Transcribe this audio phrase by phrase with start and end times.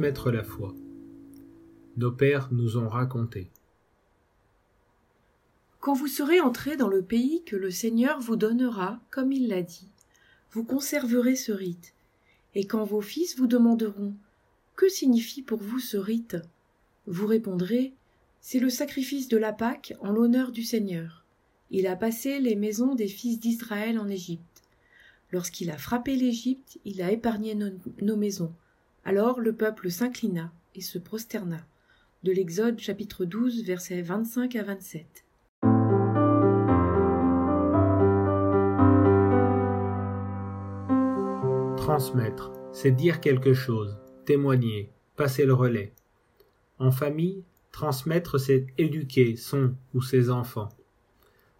[0.00, 0.74] la foi.
[1.96, 3.50] Nos pères nous ont raconté.
[5.80, 9.62] Quand vous serez entrés dans le pays que le Seigneur vous donnera, comme il l'a
[9.62, 9.88] dit,
[10.52, 11.94] vous conserverez ce rite.
[12.54, 14.14] Et quand vos fils vous demanderont
[14.76, 16.36] Que signifie pour vous ce rite
[17.06, 17.94] vous répondrez
[18.40, 21.24] C'est le sacrifice de la Pâque en l'honneur du Seigneur.
[21.70, 24.62] Il a passé les maisons des fils d'Israël en Égypte.
[25.32, 28.52] Lorsqu'il a frappé l'Égypte, il a épargné nos maisons.
[29.10, 31.64] Alors le peuple s'inclina et se prosterna.
[32.24, 35.24] De l'Exode chapitre 12 versets 25 à 27.
[41.78, 45.94] Transmettre, c'est dire quelque chose, témoigner, passer le relais.
[46.78, 50.68] En famille, transmettre, c'est éduquer son ou ses enfants.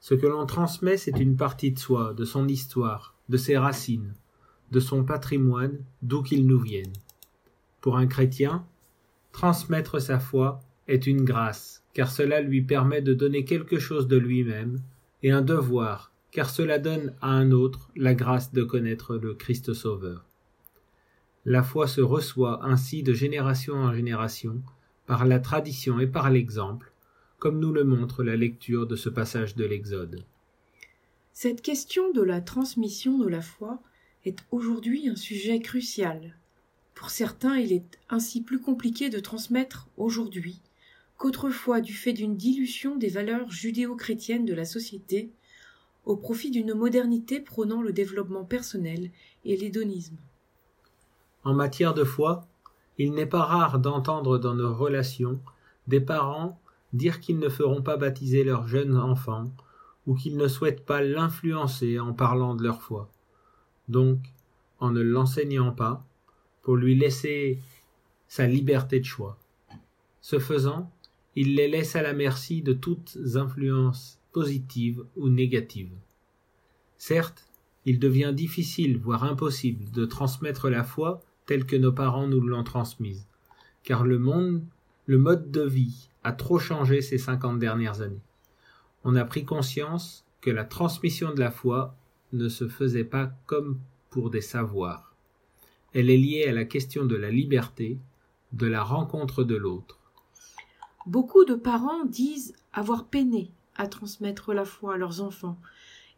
[0.00, 4.12] Ce que l'on transmet, c'est une partie de soi, de son histoire, de ses racines,
[4.70, 6.92] de son patrimoine, d'où qu'il nous vienne.
[7.80, 8.66] Pour un chrétien,
[9.32, 14.16] transmettre sa foi est une grâce, car cela lui permet de donner quelque chose de
[14.16, 14.80] lui-même,
[15.22, 19.72] et un devoir, car cela donne à un autre la grâce de connaître le Christ
[19.72, 20.24] Sauveur.
[21.44, 24.62] La foi se reçoit ainsi de génération en génération,
[25.06, 26.92] par la tradition et par l'exemple,
[27.38, 30.24] comme nous le montre la lecture de ce passage de l'Exode.
[31.32, 33.80] Cette question de la transmission de la foi
[34.24, 36.37] est aujourd'hui un sujet crucial.
[36.98, 40.60] Pour certains, il est ainsi plus compliqué de transmettre aujourd'hui
[41.16, 45.30] qu'autrefois du fait d'une dilution des valeurs judéo-chrétiennes de la société
[46.06, 49.12] au profit d'une modernité prônant le développement personnel
[49.44, 50.16] et l'hédonisme.
[51.44, 52.48] En matière de foi,
[52.98, 55.38] il n'est pas rare d'entendre dans nos relations
[55.86, 56.60] des parents
[56.92, 59.52] dire qu'ils ne feront pas baptiser leurs jeunes enfants
[60.08, 63.08] ou qu'ils ne souhaitent pas l'influencer en parlant de leur foi.
[63.86, 64.18] Donc,
[64.80, 66.04] en ne l'enseignant pas,
[66.68, 67.58] pour lui laisser
[68.26, 69.38] sa liberté de choix.
[70.20, 70.92] Ce faisant,
[71.34, 75.96] il les laisse à la merci de toutes influences positives ou négatives.
[76.98, 77.48] Certes,
[77.86, 82.64] il devient difficile, voire impossible, de transmettre la foi telle que nos parents nous l'ont
[82.64, 83.26] transmise,
[83.82, 84.62] car le monde,
[85.06, 88.20] le mode de vie a trop changé ces cinquante dernières années.
[89.04, 91.96] On a pris conscience que la transmission de la foi
[92.34, 93.78] ne se faisait pas comme
[94.10, 95.07] pour des savoirs.
[95.94, 97.98] Elle est liée à la question de la liberté,
[98.52, 99.98] de la rencontre de l'autre.
[101.06, 105.58] Beaucoup de parents disent avoir peiné à transmettre la foi à leurs enfants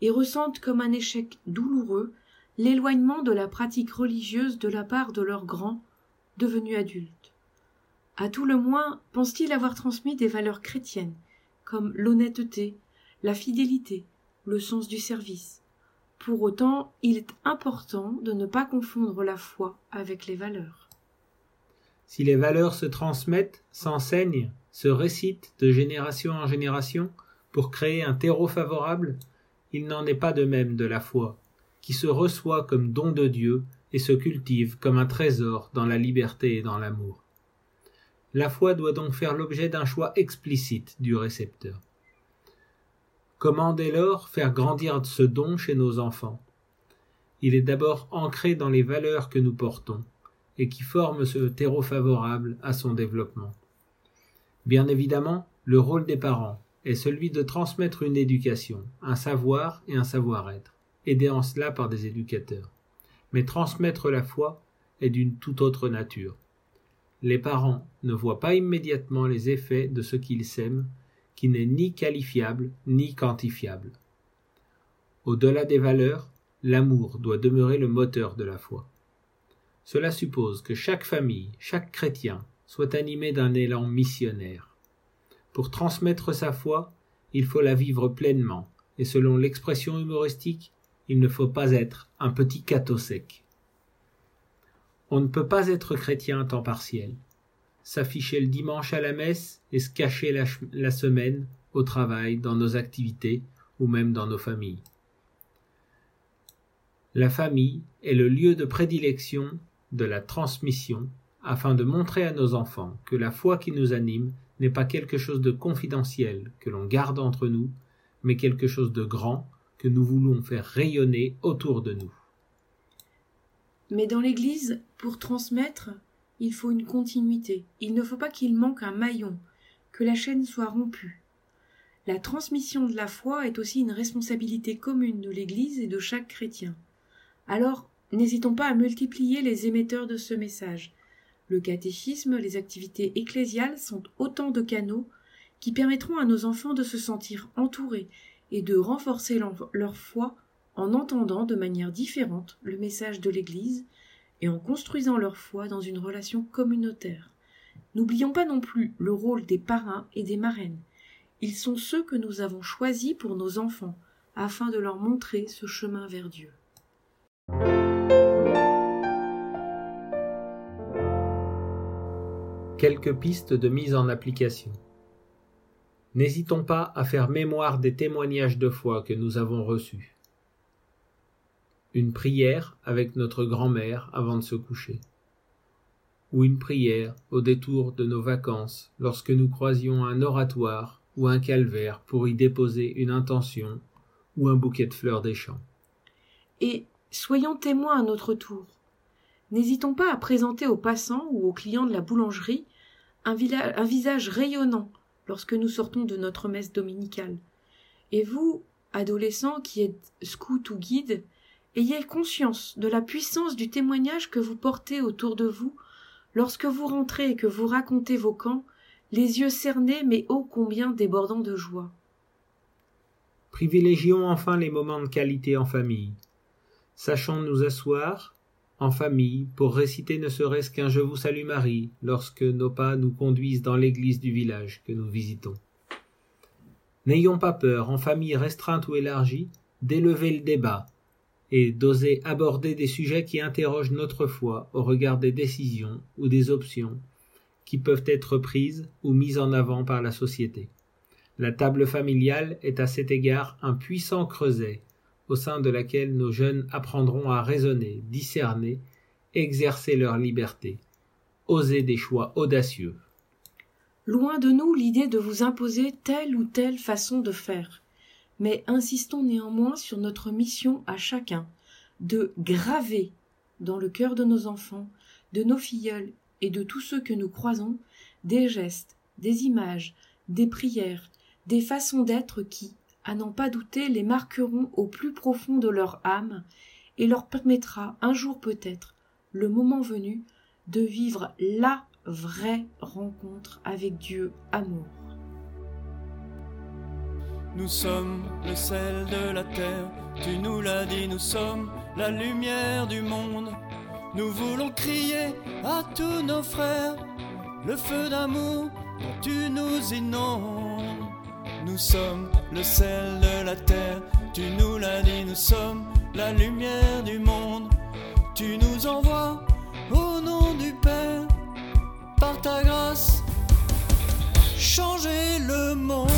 [0.00, 2.12] et ressentent comme un échec douloureux
[2.58, 5.82] l'éloignement de la pratique religieuse de la part de leurs grands
[6.37, 7.32] devenus adultes.
[8.16, 11.14] À tout le moins pensent-ils avoir transmis des valeurs chrétiennes,
[11.64, 12.76] comme l'honnêteté,
[13.22, 14.04] la fidélité,
[14.44, 15.59] le sens du service.
[16.20, 20.91] Pour autant, il est important de ne pas confondre la foi avec les valeurs.
[22.04, 27.10] Si les valeurs se transmettent, s'enseignent, se récitent de génération en génération
[27.53, 29.19] pour créer un terreau favorable,
[29.72, 31.41] il n'en est pas de même de la foi,
[31.81, 33.64] qui se reçoit comme don de Dieu
[33.94, 37.25] et se cultive comme un trésor dans la liberté et dans l'amour.
[38.34, 41.81] La foi doit donc faire l'objet d'un choix explicite du récepteur.
[43.41, 46.43] Comment dès lors faire grandir ce don chez nos enfants
[47.41, 50.05] Il est d'abord ancré dans les valeurs que nous portons
[50.59, 53.53] et qui forment ce terreau favorable à son développement.
[54.67, 59.97] Bien évidemment, le rôle des parents est celui de transmettre une éducation, un savoir et
[59.97, 60.75] un savoir-être
[61.06, 62.71] aidés en cela par des éducateurs.
[63.33, 64.62] Mais transmettre la foi
[65.00, 66.37] est d'une toute autre nature.
[67.23, 70.91] Les parents ne voient pas immédiatement les effets de ce qu'ils sèment,
[71.41, 73.93] qui n'est ni qualifiable ni quantifiable.
[75.25, 76.28] Au-delà des valeurs,
[76.62, 78.87] l'amour doit demeurer le moteur de la foi.
[79.83, 84.77] Cela suppose que chaque famille, chaque chrétien, soit animé d'un élan missionnaire.
[85.55, 86.93] Pour transmettre sa foi,
[87.32, 90.75] il faut la vivre pleinement, et selon l'expression humoristique,
[91.09, 93.44] il ne faut pas être un petit cateau sec.
[95.11, 97.14] On ne peut pas être chrétien à temps partiel,
[97.82, 102.77] s'afficher le dimanche à la messe et se cacher la, semaine au travail, dans nos
[102.77, 103.43] activités
[103.79, 104.82] ou même dans nos familles.
[107.15, 109.59] La famille est le lieu de prédilection
[109.93, 111.09] de la transmission
[111.43, 115.19] afin de montrer à nos enfants que la foi qui nous anime n'est pas quelque
[115.19, 117.71] chose de confidentiel que l'on garde entre nous,
[118.23, 119.49] mais quelque chose de grand
[119.79, 122.12] que nous voulons faire rayonner autour de nous.
[123.91, 125.91] Mais dans l'Église, pour transmettre,
[126.40, 127.64] il faut une continuité.
[127.81, 129.37] Il ne faut pas qu'il manque un maillon,
[129.92, 131.22] que la chaîne soit rompue.
[132.06, 136.28] La transmission de la foi est aussi une responsabilité commune de l'Église et de chaque
[136.28, 136.75] chrétien.
[137.46, 140.92] Alors, n'hésitons pas à multiplier les émetteurs de ce message.
[141.48, 145.08] Le catéchisme, les activités ecclésiales sont autant de canaux
[145.60, 148.08] qui permettront à nos enfants de se sentir entourés
[148.50, 149.38] et de renforcer
[149.72, 150.37] leur foi
[150.75, 153.84] en entendant de manière différente le message de l'Église
[154.40, 157.31] et en construisant leur foi dans une relation communautaire.
[157.94, 160.78] N'oublions pas non plus le rôle des parrains et des marraines.
[161.40, 163.98] Ils sont ceux que nous avons choisis pour nos enfants,
[164.37, 166.52] afin de leur montrer ce chemin vers Dieu.
[172.78, 174.72] Quelques pistes de mise en application.
[176.14, 180.16] N'hésitons pas à faire mémoire des témoignages de foi que nous avons reçus.
[181.92, 185.00] Une prière avec notre grand-mère avant de se coucher.
[186.32, 191.40] Ou une prière au détour de nos vacances lorsque nous croisions un oratoire ou un
[191.40, 193.81] calvaire pour y déposer une intention
[194.37, 195.60] ou un bouquet de fleurs des champs.
[196.60, 198.66] Et soyons témoins à notre tour.
[199.50, 202.64] N'hésitons pas à présenter aux passants ou aux clients de la boulangerie
[203.25, 204.90] un, un visage rayonnant
[205.26, 207.37] lorsque nous sortons de notre messe dominicale.
[208.12, 211.25] Et vous, adolescents qui êtes scouts ou guides,
[211.76, 215.75] ayez conscience de la puissance du témoignage que vous portez autour de vous
[216.34, 218.64] lorsque vous rentrez et que vous racontez vos camps,
[219.12, 221.93] les yeux cernés mais ô combien débordants de joie.
[223.50, 226.14] Privilégions enfin les moments de qualité en famille.
[226.94, 228.37] Sachons nous asseoir,
[228.78, 233.11] en famille pour réciter ne serait-ce qu'un Je vous salue Marie lorsque nos pas nous
[233.11, 235.55] conduisent dans l'église du village que nous visitons.
[237.06, 239.49] N'ayons pas peur, en famille restreinte ou élargie,
[239.82, 240.87] d'élever le débat
[241.50, 246.50] et d'oser aborder des sujets qui interrogent notre foi au regard des décisions ou des
[246.50, 247.00] options
[247.64, 250.69] qui peuvent être prises ou mises en avant par la société.
[251.38, 254.82] La table familiale est à cet égard un puissant creuset
[255.29, 258.81] au sein de laquelle nos jeunes apprendront à raisonner, discerner,
[259.35, 260.79] exercer leur liberté,
[261.47, 262.97] oser des choix audacieux.
[264.06, 267.80] Loin de nous l'idée de vous imposer telle ou telle façon de faire,
[268.40, 271.46] mais insistons néanmoins sur notre mission à chacun
[272.00, 273.12] de graver
[273.60, 274.88] dans le cœur de nos enfants,
[275.32, 277.78] de nos filleuls et de tous ceux que nous croisons
[278.25, 279.94] des gestes, des images,
[280.28, 281.10] des prières,
[281.46, 286.00] des façons d'être qui, à n'en pas douter, les marqueront au plus profond de leur
[286.04, 286.44] âme
[286.96, 288.94] et leur permettra un jour peut-être,
[289.32, 290.22] le moment venu,
[290.66, 295.00] de vivre la vraie rencontre avec Dieu amour.
[297.56, 299.91] Nous sommes le sel de la terre,
[300.23, 303.50] tu nous l'as dit, nous sommes la lumière du monde.
[304.14, 306.94] Nous voulons crier à tous nos frères
[307.67, 308.70] le feu d'amour
[309.00, 311.02] dont tu nous inondes.
[311.67, 314.00] Nous sommes le sel de la terre,
[314.32, 317.69] tu nous l'as dit, nous sommes la lumière du monde.
[318.35, 319.41] Tu nous envoies
[319.91, 321.26] au nom du Père,
[322.19, 323.23] par ta grâce,
[324.56, 326.10] changer le monde.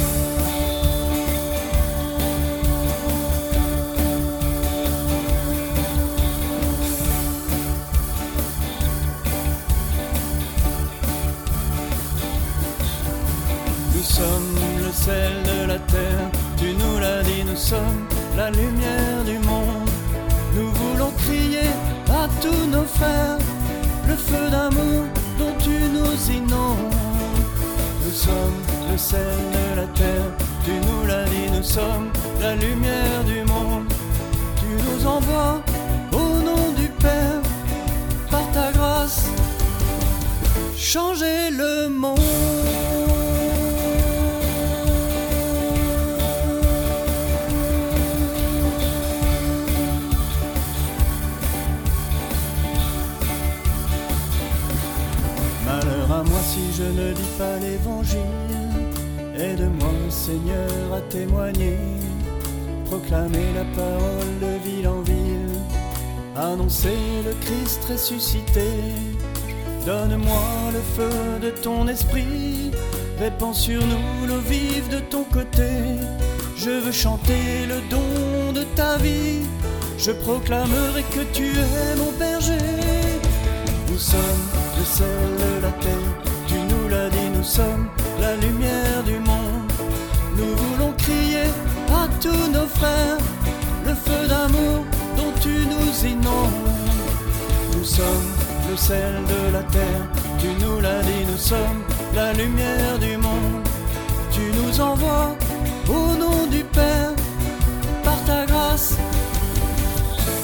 [29.02, 30.30] Sommes le sel de la terre,
[30.64, 33.86] tu nous l'as dit, nous sommes la lumière du monde.
[34.56, 35.60] Tu nous envoies
[36.12, 37.40] au nom du Père,
[38.30, 39.26] par ta grâce,
[40.76, 42.18] changer le monde.
[55.66, 58.51] Malheur à moi si je ne dis pas l'évangile.
[59.34, 61.78] Aide-moi, Seigneur, à témoigner,
[62.84, 65.58] proclamer la parole de ville en ville,
[66.36, 68.68] annoncer le Christ ressuscité.
[69.86, 72.72] Donne-moi le feu de ton esprit,
[73.18, 75.70] répands sur nous l'eau vive de ton côté.
[76.56, 79.46] Je veux chanter le don de ta vie,
[79.98, 82.58] je proclamerai que tu es mon berger.
[83.88, 84.46] Nous sommes
[84.78, 85.06] le sel
[85.38, 87.88] de la terre, tu nous l'as dit, nous sommes
[88.20, 88.81] la lumière
[92.22, 93.18] tous nos frères
[93.84, 94.84] le feu d'amour
[95.16, 96.70] dont tu nous inondes.
[97.76, 98.30] Nous sommes
[98.70, 100.04] le sel de la terre,
[100.38, 101.82] tu nous l'as dit, nous sommes
[102.14, 103.66] la lumière du monde.
[104.30, 105.36] Tu nous envoies
[105.88, 107.12] au nom du Père,
[108.04, 108.94] par ta grâce,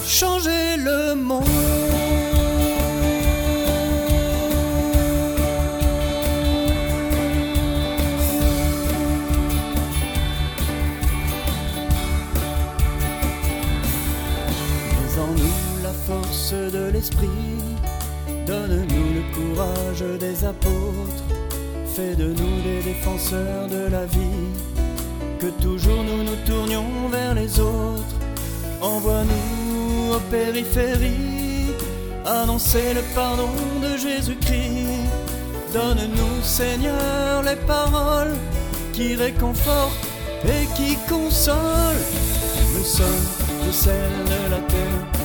[0.05, 2.38] changer le monde.
[16.49, 17.29] Saint-Esprit.
[18.47, 21.23] Donne-nous le courage des apôtres,
[21.95, 24.49] fais de nous des défenseurs de la vie,
[25.39, 28.15] que toujours nous nous tournions vers les autres.
[28.81, 31.75] Envoie-nous aux périphéries,
[32.25, 33.53] annoncer le pardon
[33.83, 35.05] de Jésus-Christ.
[35.71, 38.35] Donne-nous, Seigneur, les paroles
[38.93, 40.07] qui réconfortent
[40.45, 42.07] et qui consolent.
[42.75, 43.27] Nous sommes
[43.67, 45.18] le sel de la terre,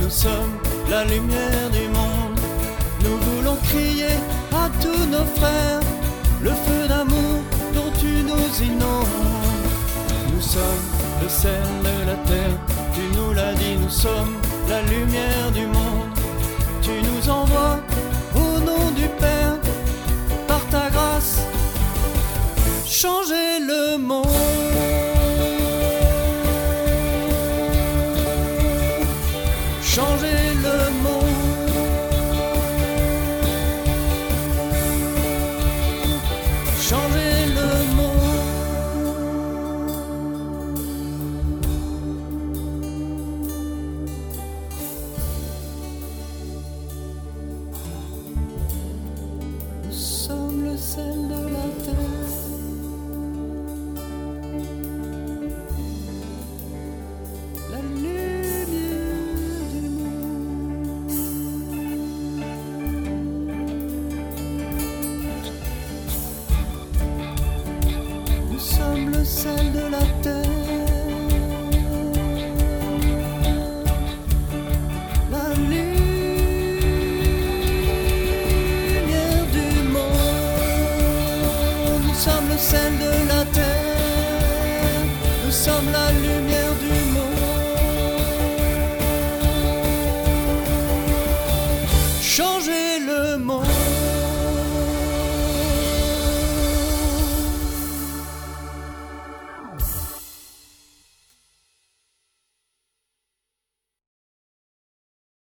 [0.00, 2.38] nous sommes la lumière du monde.
[3.02, 4.16] Nous voulons crier
[4.52, 5.80] à tous nos frères
[6.42, 7.36] le feu d'amour
[7.74, 9.06] dont tu nous inondes.
[10.32, 10.86] Nous sommes
[11.22, 12.58] le sel de la terre,
[12.94, 14.36] tu nous l'as dit, nous sommes
[14.68, 16.10] la lumière du monde.
[16.82, 17.80] Tu nous envoies
[18.34, 19.58] au nom du Père,
[20.46, 21.40] par ta grâce,
[22.86, 25.15] changer le monde.
[82.16, 85.04] Nous sommes le sel de la terre.
[85.44, 86.55] Nous sommes la lumière